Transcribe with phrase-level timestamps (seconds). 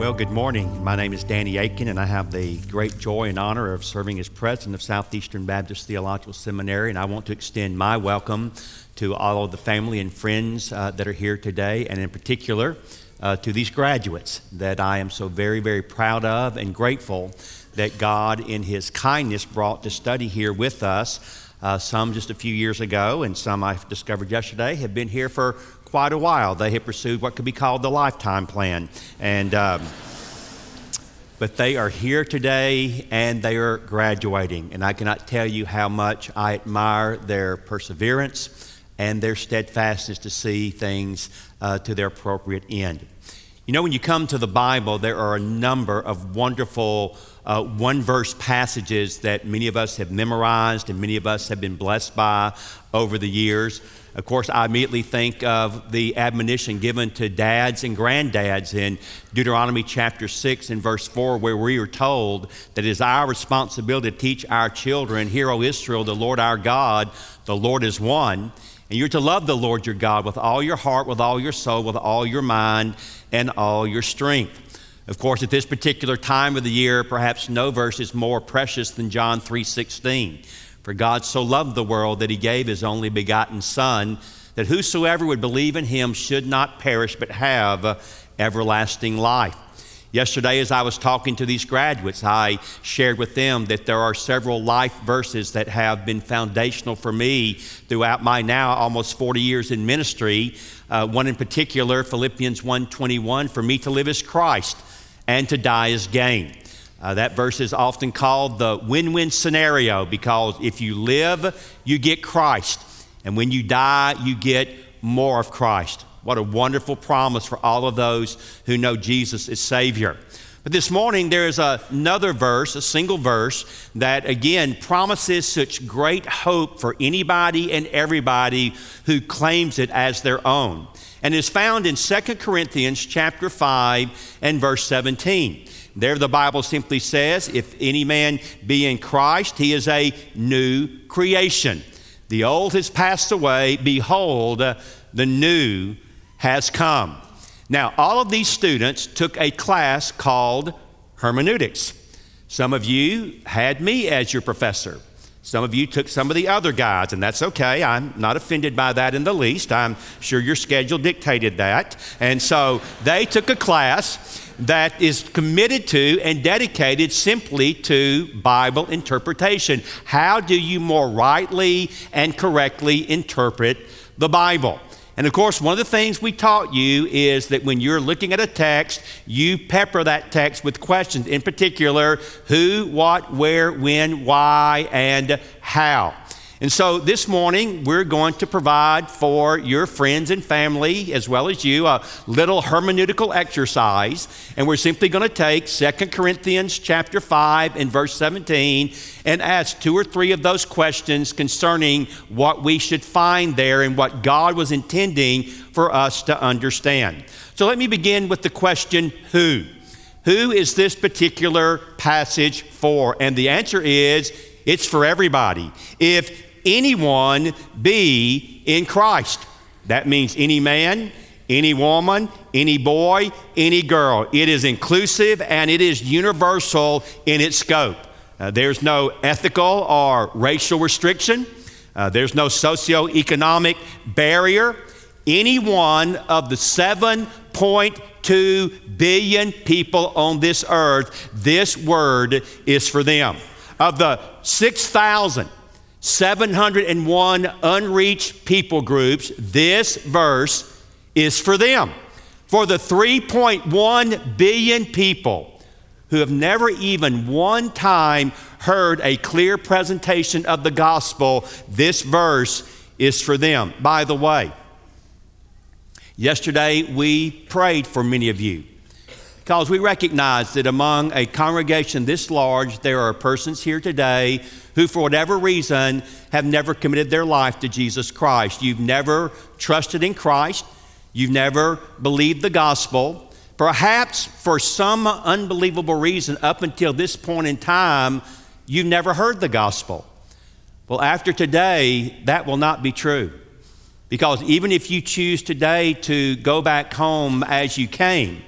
[0.00, 0.82] Well, good morning.
[0.82, 4.18] My name is Danny Akin, and I have the great joy and honor of serving
[4.18, 6.88] as president of Southeastern Baptist Theological Seminary.
[6.88, 8.52] And I want to extend my welcome
[8.96, 12.78] to all of the family and friends uh, that are here today, and in particular
[13.20, 17.32] uh, to these graduates that I am so very, very proud of and grateful
[17.74, 21.46] that God, in His kindness, brought to study here with us.
[21.62, 25.28] Uh, some just a few years ago, and some I've discovered yesterday have been here
[25.28, 25.56] for
[25.90, 26.54] quite a while.
[26.54, 28.88] They have pursued what could be called the lifetime plan.
[29.18, 29.82] And, um,
[31.40, 34.70] but they are here today and they are graduating.
[34.72, 40.30] And I cannot tell you how much I admire their perseverance and their steadfastness to
[40.30, 41.28] see things
[41.60, 43.04] uh, to their appropriate end.
[43.66, 47.64] You know, when you come to the Bible, there are a number of wonderful uh,
[47.64, 51.76] one verse passages that many of us have memorized and many of us have been
[51.76, 52.52] blessed by
[52.92, 53.80] over the years.
[54.14, 58.98] Of course, I immediately think of the admonition given to dads and granddads in
[59.32, 64.10] Deuteronomy chapter 6 and verse 4, where we are told that it is our responsibility
[64.10, 67.10] to teach our children, Hear, O Israel, the Lord our God,
[67.44, 68.52] the Lord is one.
[68.90, 71.52] And you're to love the Lord your God with all your heart, with all your
[71.52, 72.96] soul, with all your mind,
[73.30, 74.80] and all your strength.
[75.06, 78.90] Of course, at this particular time of the year, perhaps no verse is more precious
[78.90, 80.42] than John 3:16.
[80.82, 84.18] For God so loved the world that he gave his only begotten son
[84.54, 88.02] that whosoever would believe in him should not perish but have
[88.38, 89.56] everlasting life.
[90.12, 94.12] Yesterday, as I was talking to these graduates, I shared with them that there are
[94.12, 99.70] several life verses that have been foundational for me throughout my now almost 40 years
[99.70, 100.56] in ministry.
[100.90, 104.76] Uh, one in particular, Philippians 1:21, for me to live as Christ
[105.28, 106.56] and to die is gain.
[107.00, 111.98] Uh, that verse is often called the win win scenario because if you live, you
[111.98, 112.84] get Christ.
[113.24, 114.68] And when you die, you get
[115.02, 116.04] more of Christ.
[116.22, 120.18] What a wonderful promise for all of those who know Jesus as Savior.
[120.62, 126.26] But this morning, there is another verse, a single verse, that again promises such great
[126.26, 128.74] hope for anybody and everybody
[129.06, 130.86] who claims it as their own.
[131.22, 135.66] And is found in 2 Corinthians chapter 5 and verse 17.
[135.96, 140.88] There, the Bible simply says, If any man be in Christ, he is a new
[141.08, 141.82] creation.
[142.28, 143.76] The old has passed away.
[143.76, 144.60] Behold,
[145.12, 145.96] the new
[146.38, 147.20] has come.
[147.68, 150.74] Now, all of these students took a class called
[151.16, 151.92] hermeneutics.
[152.48, 155.00] Some of you had me as your professor.
[155.42, 157.82] Some of you took some of the other guys, and that's okay.
[157.82, 159.72] I'm not offended by that in the least.
[159.72, 161.96] I'm sure your schedule dictated that.
[162.20, 168.86] And so they took a class that is committed to and dedicated simply to Bible
[168.86, 169.82] interpretation.
[170.04, 173.78] How do you more rightly and correctly interpret
[174.18, 174.80] the Bible?
[175.16, 178.32] And of course, one of the things we taught you is that when you're looking
[178.32, 182.16] at a text, you pepper that text with questions, in particular,
[182.46, 186.14] who, what, where, when, why, and how.
[186.62, 191.48] And so this morning, we're going to provide for your friends and family, as well
[191.48, 194.28] as you, a little hermeneutical exercise.
[194.58, 198.92] And we're simply going to take 2 Corinthians chapter 5 and verse 17
[199.24, 203.96] and ask two or three of those questions concerning what we should find there and
[203.96, 207.24] what God was intending for us to understand.
[207.54, 209.64] So let me begin with the question who?
[210.26, 213.16] Who is this particular passage for?
[213.18, 214.30] And the answer is
[214.66, 215.72] it's for everybody.
[215.98, 219.46] If anyone be in Christ.
[219.86, 221.10] That means any man,
[221.48, 224.28] any woman, any boy, any girl.
[224.32, 227.96] It is inclusive and it is universal in its scope.
[228.38, 231.46] Uh, there's no ethical or racial restriction.
[231.94, 234.76] Uh, there's no socioeconomic barrier.
[235.26, 243.36] Any one of the 7.2 billion people on this earth, this word is for them.
[243.78, 245.48] Of the 6,000
[246.00, 250.82] 701 unreached people groups, this verse
[251.14, 251.92] is for them.
[252.46, 255.60] For the 3.1 billion people
[256.08, 262.68] who have never even one time heard a clear presentation of the gospel, this verse
[262.98, 263.72] is for them.
[263.80, 264.52] By the way,
[266.16, 268.64] yesterday we prayed for many of you.
[269.50, 274.40] Because we recognize that among a congregation this large, there are persons here today
[274.76, 278.62] who, for whatever reason, have never committed their life to Jesus Christ.
[278.62, 280.64] You've never trusted in Christ,
[281.12, 283.28] you've never believed the gospel.
[283.56, 288.22] Perhaps for some unbelievable reason, up until this point in time,
[288.66, 290.06] you've never heard the gospel.
[290.86, 293.32] Well, after today, that will not be true.
[294.08, 298.44] Because even if you choose today to go back home as you came,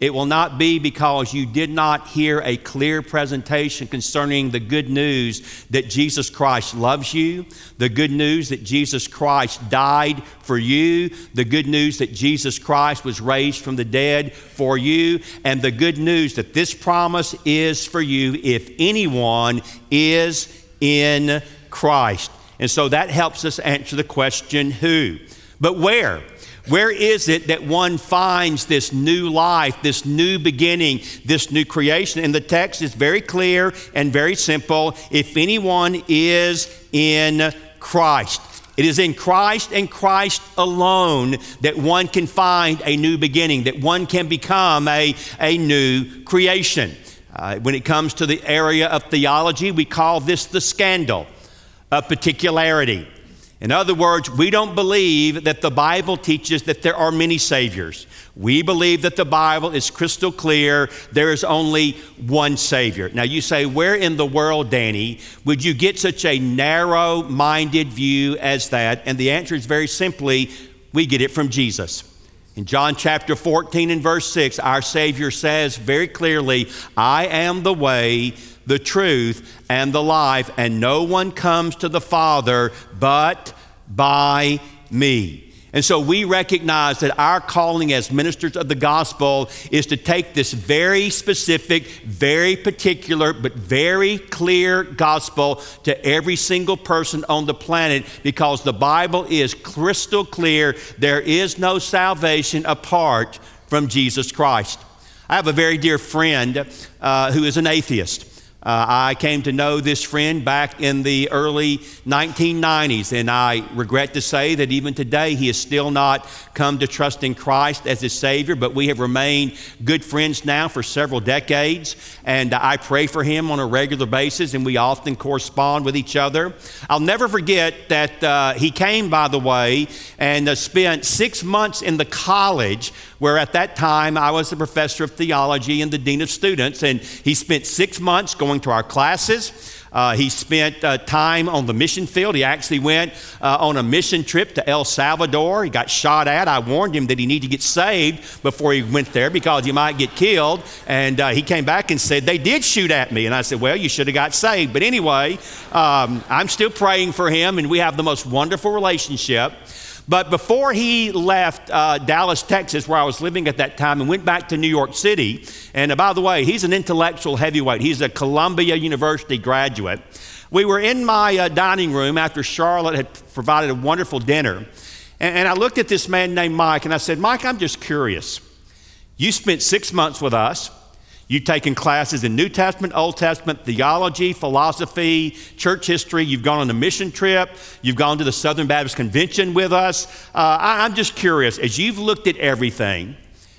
[0.00, 4.88] it will not be because you did not hear a clear presentation concerning the good
[4.88, 7.44] news that Jesus Christ loves you,
[7.76, 13.04] the good news that Jesus Christ died for you, the good news that Jesus Christ
[13.04, 17.86] was raised from the dead for you, and the good news that this promise is
[17.86, 19.60] for you if anyone
[19.90, 22.30] is in Christ.
[22.58, 25.18] And so that helps us answer the question who.
[25.60, 26.22] But where?
[26.70, 32.22] Where is it that one finds this new life, this new beginning, this new creation?
[32.22, 34.94] And the text is very clear and very simple.
[35.10, 38.40] If anyone is in Christ,
[38.76, 43.80] it is in Christ and Christ alone that one can find a new beginning, that
[43.80, 46.94] one can become a, a new creation.
[47.34, 51.26] Uh, when it comes to the area of theology, we call this the scandal
[51.90, 53.08] of particularity.
[53.60, 58.06] In other words, we don't believe that the Bible teaches that there are many Saviors.
[58.34, 60.88] We believe that the Bible is crystal clear.
[61.12, 61.92] There is only
[62.26, 63.10] one Savior.
[63.10, 67.88] Now, you say, where in the world, Danny, would you get such a narrow minded
[67.88, 69.02] view as that?
[69.04, 70.50] And the answer is very simply
[70.94, 72.04] we get it from Jesus.
[72.56, 77.74] In John chapter 14 and verse 6, our Savior says very clearly, I am the
[77.74, 78.34] way,
[78.70, 83.52] the truth, and the life, and no one comes to the Father but
[83.88, 84.60] by
[84.92, 85.52] me.
[85.72, 90.34] And so we recognize that our calling as ministers of the gospel is to take
[90.34, 97.54] this very specific, very particular, but very clear gospel to every single person on the
[97.54, 100.76] planet because the Bible is crystal clear.
[100.98, 104.78] There is no salvation apart from Jesus Christ.
[105.28, 106.66] I have a very dear friend
[107.00, 108.29] uh, who is an atheist.
[108.62, 114.12] Uh, I came to know this friend back in the early 1990s, and I regret
[114.14, 118.02] to say that even today he has still not come to trust in Christ as
[118.02, 123.06] his Savior, but we have remained good friends now for several decades, and I pray
[123.06, 126.52] for him on a regular basis, and we often correspond with each other.
[126.90, 131.80] I'll never forget that uh, he came, by the way, and uh, spent six months
[131.80, 135.98] in the college where at that time I was a professor of theology and the
[135.98, 139.76] dean of students, and he spent six months going to our classes.
[139.92, 142.34] Uh, he spent uh, time on the mission field.
[142.34, 143.12] He actually went
[143.42, 145.64] uh, on a mission trip to El Salvador.
[145.64, 146.48] He got shot at.
[146.48, 149.72] I warned him that he needed to get saved before he went there because he
[149.72, 150.62] might get killed.
[150.86, 153.26] And uh, he came back and said, They did shoot at me.
[153.26, 154.72] And I said, Well, you should have got saved.
[154.72, 155.38] But anyway,
[155.72, 159.52] um, I'm still praying for him, and we have the most wonderful relationship.
[160.10, 164.10] But before he left uh, Dallas, Texas, where I was living at that time, and
[164.10, 167.80] went back to New York City, and uh, by the way, he's an intellectual heavyweight,
[167.80, 170.00] he's a Columbia University graduate.
[170.50, 174.66] We were in my uh, dining room after Charlotte had provided a wonderful dinner.
[175.20, 177.80] And, and I looked at this man named Mike, and I said, Mike, I'm just
[177.80, 178.40] curious.
[179.16, 180.72] You spent six months with us.
[181.30, 186.24] You've taken classes in New Testament, Old Testament, theology, philosophy, church history.
[186.24, 187.50] You've gone on a mission trip.
[187.82, 190.06] You've gone to the Southern Baptist Convention with us.
[190.34, 193.14] Uh, I, I'm just curious, as you've looked at everything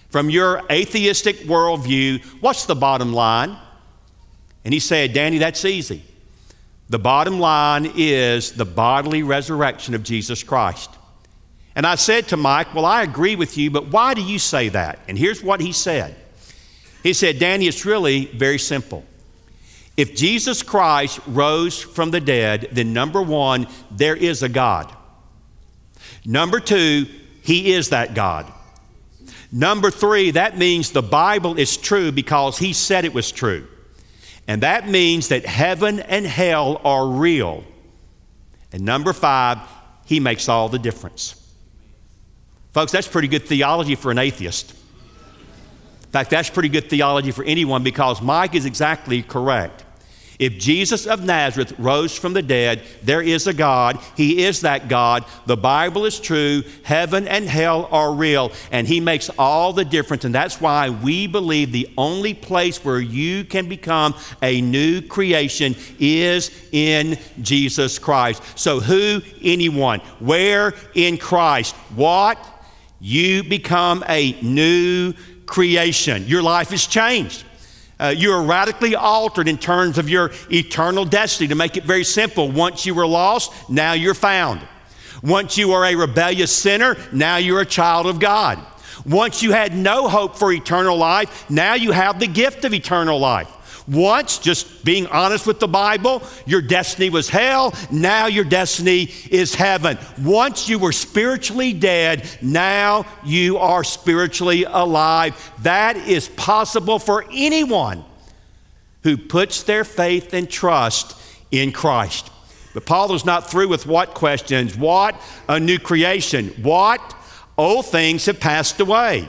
[0.10, 3.58] from your atheistic worldview, what's the bottom line?
[4.66, 6.04] And he said, Danny, that's easy.
[6.90, 10.90] The bottom line is the bodily resurrection of Jesus Christ.
[11.74, 14.68] And I said to Mike, Well, I agree with you, but why do you say
[14.68, 15.00] that?
[15.08, 16.18] And here's what he said
[17.04, 19.06] he said, Danny, it's really very simple.
[19.98, 24.92] If Jesus Christ rose from the dead, then number one, there is a God.
[26.26, 27.08] Number two,
[27.42, 28.52] He is that God.
[29.52, 33.68] Number three, that means the Bible is true because He said it was true.
[34.48, 37.64] And that means that heaven and hell are real.
[38.72, 39.60] And number five,
[40.06, 41.36] He makes all the difference.
[42.72, 44.76] Folks, that's pretty good theology for an atheist.
[46.12, 49.86] In fact, that's pretty good theology for anyone because Mike is exactly correct.
[50.40, 53.98] If Jesus of Nazareth rose from the dead, there is a God.
[54.18, 55.24] He is that God.
[55.46, 56.64] The Bible is true.
[56.84, 58.52] Heaven and hell are real.
[58.74, 60.26] And He makes all the difference.
[60.26, 65.78] And that's why we believe the only place where you can become a new creation
[65.98, 68.44] is in Jesus Christ.
[68.60, 69.22] So, who?
[69.42, 70.02] Anyone.
[70.20, 70.74] Where?
[70.94, 71.74] In Christ.
[71.96, 72.38] What?
[73.02, 75.14] you become a new
[75.52, 76.26] creation.
[76.28, 77.44] Your life is changed.
[78.00, 81.50] Uh, you are radically altered in terms of your eternal destiny.
[81.50, 84.62] To make it very simple, once you were lost, now you're found.
[85.22, 88.60] Once you were a rebellious sinner, now you're a child of God.
[89.06, 93.20] Once you had no hope for eternal life, now you have the gift of eternal
[93.20, 93.50] life.
[93.92, 97.74] Once, just being honest with the Bible, your destiny was hell.
[97.92, 99.98] Now your destiny is heaven.
[100.22, 105.36] Once you were spiritually dead, now you are spiritually alive.
[105.64, 108.06] That is possible for anyone
[109.04, 111.18] who puts their faith and trust
[111.52, 112.32] in Christ.
[112.74, 114.78] But Paul is not through with what questions?
[114.78, 115.20] What?
[115.50, 116.48] A new creation.
[116.62, 117.02] What?
[117.58, 119.28] Old things have passed away.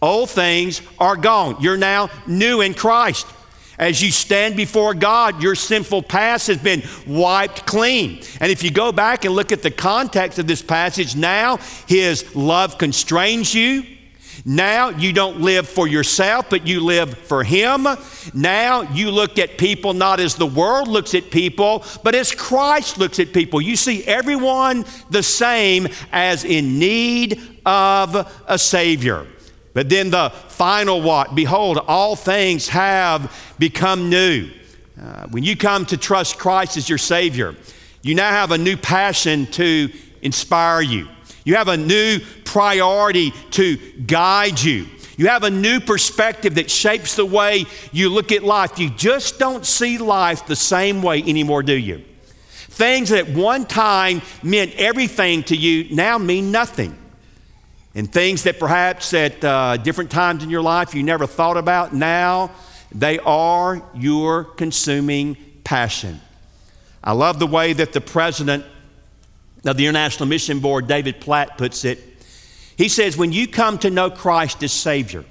[0.00, 1.56] Old things are gone.
[1.60, 3.26] You're now new in Christ.
[3.78, 8.22] As you stand before God, your sinful past has been wiped clean.
[8.40, 12.34] And if you go back and look at the context of this passage, now His
[12.34, 13.84] love constrains you.
[14.44, 17.86] Now you don't live for yourself, but you live for Him.
[18.34, 22.98] Now you look at people not as the world looks at people, but as Christ
[22.98, 23.60] looks at people.
[23.60, 29.26] You see everyone the same as in need of a Savior.
[29.74, 31.34] But then the final what?
[31.34, 34.50] Behold, all things have become new.
[35.00, 37.54] Uh, when you come to trust Christ as your Savior,
[38.02, 39.90] you now have a new passion to
[40.22, 41.08] inspire you.
[41.44, 44.86] You have a new priority to guide you.
[45.16, 48.78] You have a new perspective that shapes the way you look at life.
[48.78, 52.04] You just don't see life the same way anymore, do you?
[52.68, 56.96] Things that at one time meant everything to you now mean nothing
[57.98, 61.92] and things that perhaps at uh, different times in your life you never thought about,
[61.92, 62.52] now
[62.92, 66.20] they are your consuming passion.
[67.02, 68.64] I love the way that the president
[69.64, 71.98] of the International Mission Board, David Platt, puts it.
[72.76, 75.24] He says, When you come to know Christ as Savior,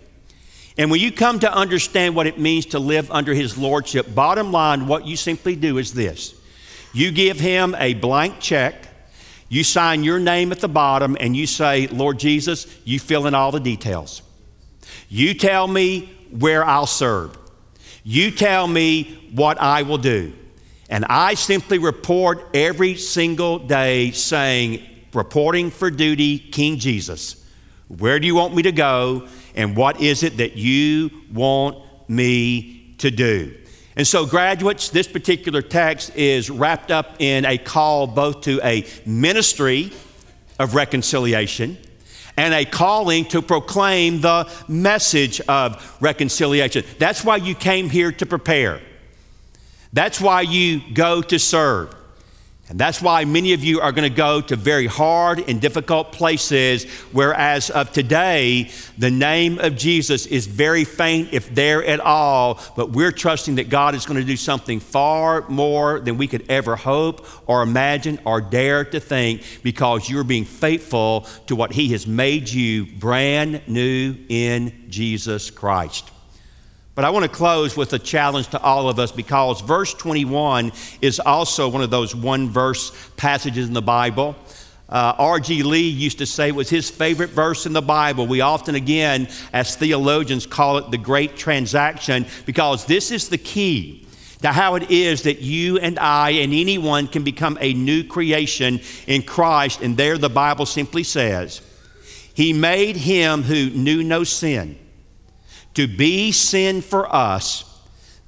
[0.77, 4.51] and when you come to understand what it means to live under His Lordship, bottom
[4.51, 6.35] line, what you simply do is this
[6.91, 8.86] you give Him a blank check
[9.49, 13.35] you sign your name at the bottom and you say, Lord Jesus, you fill in
[13.35, 14.21] all the details.
[15.09, 17.37] You tell me where I'll serve.
[18.03, 20.33] You tell me what I will do.
[20.89, 24.81] And I simply report every single day saying,
[25.13, 27.43] reporting for duty, King Jesus.
[27.87, 29.27] Where do you want me to go?
[29.55, 31.77] And what is it that you want
[32.09, 33.55] me to do?
[33.97, 38.85] And so, graduates, this particular text is wrapped up in a call both to a
[39.07, 39.91] ministry
[40.59, 41.79] of reconciliation
[42.37, 46.85] and a calling to proclaim the message of reconciliation.
[46.99, 48.81] That's why you came here to prepare.
[49.93, 51.96] That's why you go to serve.
[52.69, 56.11] And that's why many of you are going to go to very hard and difficult
[56.11, 56.83] places,
[57.13, 62.59] whereas of today, the name of Jesus is very faint, if there at all.
[62.75, 66.45] But we're trusting that God is going to do something far more than we could
[66.49, 71.93] ever hope or imagine or dare to think because you're being faithful to what He
[71.93, 76.11] has made you brand new in Jesus Christ.
[76.97, 80.71] But I want to close with a challenge to all of us because verse 21
[80.99, 84.35] is also one of those one verse passages in the Bible.
[84.89, 85.61] Uh, R.G.
[85.61, 88.25] Lee used to say it was his favorite verse in the Bible.
[88.25, 94.07] We often, again, as theologians, call it the great transaction because this is the key
[94.41, 98.81] to how it is that you and I and anyone can become a new creation
[99.05, 99.81] in Christ.
[99.83, 101.61] And there the Bible simply says,
[102.33, 104.79] He made him who knew no sin
[105.77, 107.63] to be sin for us,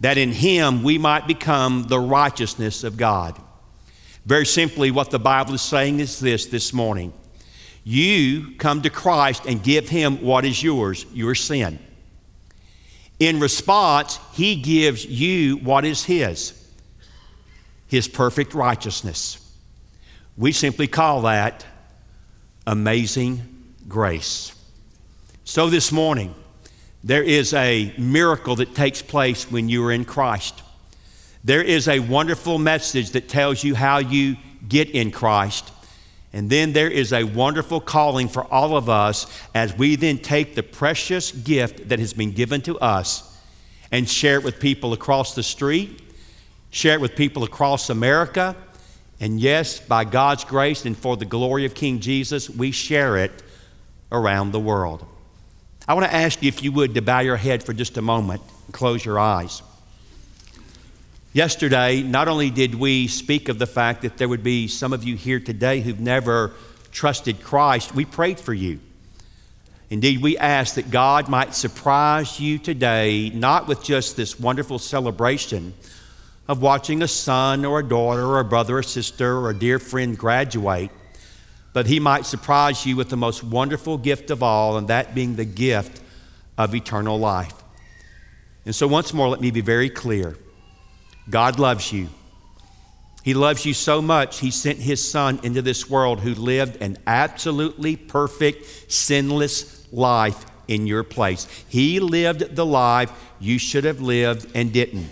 [0.01, 3.41] that in him we might become the righteousness of God.
[4.23, 7.11] Very simply, what the Bible is saying is this this morning.
[7.83, 11.79] You come to Christ and give him what is yours, your sin.
[13.17, 16.53] In response, he gives you what is his,
[17.87, 19.39] his perfect righteousness.
[20.37, 21.65] We simply call that
[22.67, 24.53] amazing grace.
[25.45, 26.35] So this morning,
[27.03, 30.61] there is a miracle that takes place when you are in Christ.
[31.43, 34.35] There is a wonderful message that tells you how you
[34.67, 35.71] get in Christ.
[36.33, 39.25] And then there is a wonderful calling for all of us
[39.55, 43.25] as we then take the precious gift that has been given to us
[43.91, 46.01] and share it with people across the street,
[46.69, 48.55] share it with people across America.
[49.19, 53.41] And yes, by God's grace and for the glory of King Jesus, we share it
[54.11, 55.05] around the world.
[55.89, 58.01] I want to ask you, if you would, to bow your head for just a
[58.03, 59.63] moment and close your eyes.
[61.33, 65.03] Yesterday, not only did we speak of the fact that there would be some of
[65.03, 66.51] you here today who've never
[66.91, 68.79] trusted Christ, we prayed for you.
[69.89, 75.73] Indeed, we ask that God might surprise you today, not with just this wonderful celebration
[76.47, 79.79] of watching a son or a daughter or a brother or sister or a dear
[79.79, 80.91] friend graduate,
[81.73, 85.35] but He might surprise you with the most wonderful gift of all, and that being
[85.35, 86.01] the gift
[86.57, 87.53] of eternal life.
[88.65, 90.37] And so, once more, let me be very clear
[91.29, 92.09] God loves you.
[93.23, 96.97] He loves you so much, He sent His Son into this world who lived an
[97.05, 101.47] absolutely perfect, sinless life in your place.
[101.67, 105.09] He lived the life you should have lived and didn't.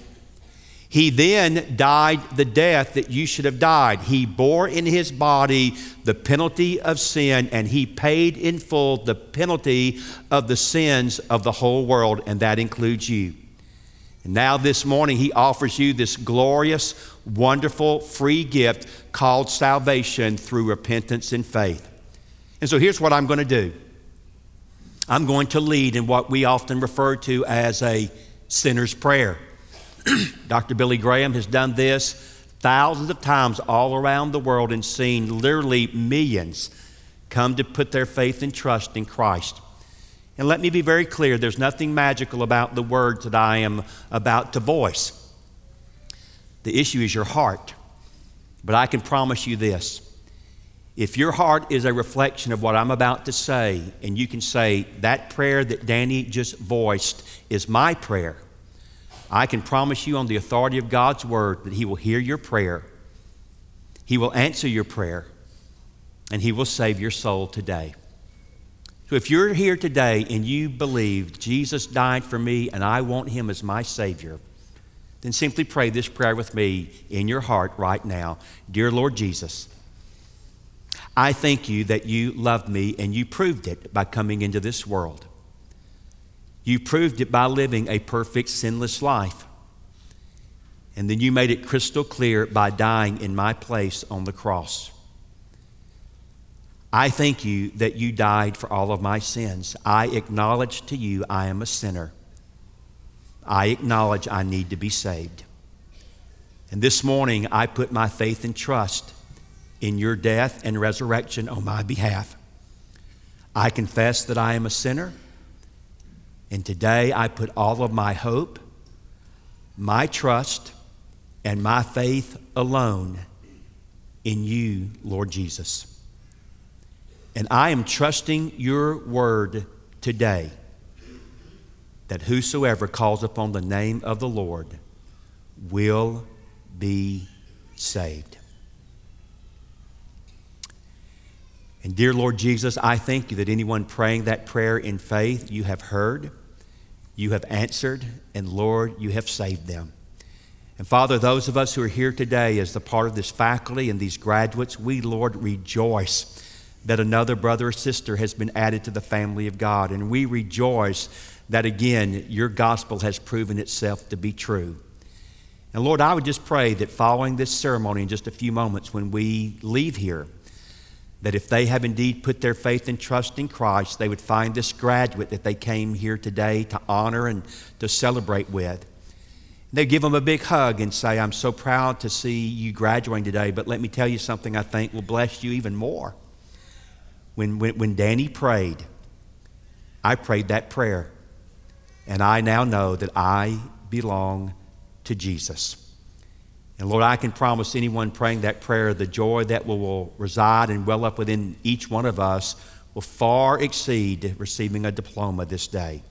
[0.89, 3.99] He then died the death that you should have died.
[3.99, 5.75] He bore in his body
[6.05, 9.99] the penalty of sin, and he paid in full the penalty
[10.31, 13.33] of the sins of the whole world, and that includes you.
[14.23, 20.69] And now, this morning, he offers you this glorious, wonderful, free gift called salvation through
[20.69, 21.85] repentance and faith.
[22.61, 23.73] And so, here's what I'm going to do
[25.09, 28.09] I'm going to lead in what we often refer to as a
[28.47, 29.37] sinner's prayer.
[30.47, 30.75] Dr.
[30.75, 32.13] Billy Graham has done this
[32.59, 36.71] thousands of times all around the world and seen literally millions
[37.29, 39.61] come to put their faith and trust in Christ.
[40.37, 43.83] And let me be very clear there's nothing magical about the words that I am
[44.11, 45.13] about to voice.
[46.63, 47.73] The issue is your heart.
[48.63, 50.01] But I can promise you this
[50.95, 54.41] if your heart is a reflection of what I'm about to say, and you can
[54.41, 58.35] say, that prayer that Danny just voiced is my prayer,
[59.29, 62.37] I can promise you on the authority of God's word that He will hear your
[62.37, 62.83] prayer,
[64.05, 65.25] He will answer your prayer,
[66.31, 67.93] and He will save your soul today.
[69.09, 73.29] So if you're here today and you believe Jesus died for me and I want
[73.29, 74.39] Him as my Savior,
[75.21, 78.37] then simply pray this prayer with me in your heart right now.
[78.69, 79.69] Dear Lord Jesus,
[81.15, 84.85] I thank you that you loved me and you proved it by coming into this
[84.85, 85.25] world.
[86.67, 89.45] You proved it by living a perfect, sinless life.
[90.97, 94.91] And then you made it crystal clear by dying in my place on the cross.
[96.91, 99.77] I thank you that you died for all of my sins.
[99.85, 102.11] I acknowledge to you I am a sinner.
[103.45, 105.43] I acknowledge I need to be saved.
[106.69, 109.13] And this morning I put my faith and trust
[109.79, 112.35] in your death and resurrection on my behalf.
[113.55, 115.13] I confess that I am a sinner.
[116.49, 118.59] And today I put all of my hope,
[119.77, 120.71] my trust,
[121.43, 123.19] and my faith alone
[124.23, 125.93] in you, Lord Jesus.
[127.35, 129.65] And I am trusting your word
[130.01, 130.49] today
[132.07, 134.79] that whosoever calls upon the name of the Lord
[135.69, 136.25] will
[136.77, 137.27] be
[137.75, 138.37] saved.
[141.83, 145.63] And dear Lord Jesus, I thank you that anyone praying that prayer in faith, you
[145.63, 146.31] have heard,
[147.17, 149.91] you have answered, and Lord, you have saved them.
[150.77, 153.89] And Father, those of us who are here today as the part of this faculty
[153.89, 156.43] and these graduates, we, Lord, rejoice
[156.85, 159.91] that another brother or sister has been added to the family of God.
[159.91, 161.09] And we rejoice
[161.49, 164.77] that, again, your gospel has proven itself to be true.
[165.73, 168.93] And Lord, I would just pray that following this ceremony in just a few moments
[168.93, 170.27] when we leave here,
[171.27, 174.55] that if they have indeed put their faith and trust in Christ, they would find
[174.55, 177.43] this graduate that they came here today to honor and
[177.79, 178.85] to celebrate with.
[179.73, 183.25] They give them a big hug and say, I'm so proud to see you graduating
[183.25, 186.15] today, but let me tell you something I think will bless you even more.
[187.35, 188.85] When, when, when Danny prayed,
[190.05, 191.11] I prayed that prayer,
[192.07, 193.59] and I now know that I
[193.89, 194.53] belong
[195.03, 195.86] to Jesus.
[196.79, 200.85] And Lord, I can promise anyone praying that prayer the joy that will, reside and
[200.85, 202.55] well up within each one of us
[202.93, 206.03] will far exceed receiving a diploma this day.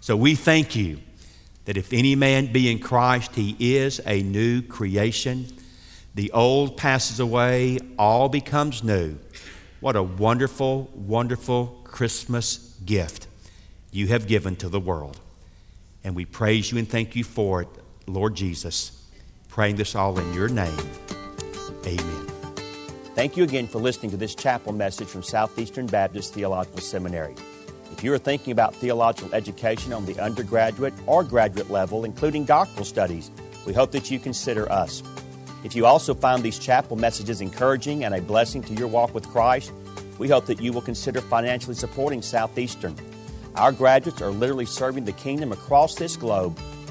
[0.00, 1.00] So we thank you
[1.64, 5.46] that if any man be in Christ, he is a new creation.
[6.14, 9.18] The old passes away, all becomes new.
[9.80, 13.26] What a wonderful, wonderful Christmas gift
[13.90, 15.20] you have given to the world.
[16.04, 17.68] And we praise you and thank you for it,
[18.06, 18.97] Lord Jesus
[19.58, 20.78] praying this all in your name.
[21.84, 22.26] Amen.
[23.16, 27.34] Thank you again for listening to this chapel message from Southeastern Baptist Theological Seminary.
[27.90, 32.84] If you are thinking about theological education on the undergraduate or graduate level, including doctoral
[32.84, 33.32] studies,
[33.66, 35.02] we hope that you consider us.
[35.64, 39.26] If you also find these chapel messages encouraging and a blessing to your walk with
[39.26, 39.72] Christ,
[40.18, 42.94] we hope that you will consider financially supporting Southeastern.
[43.56, 46.56] Our graduates are literally serving the kingdom across this globe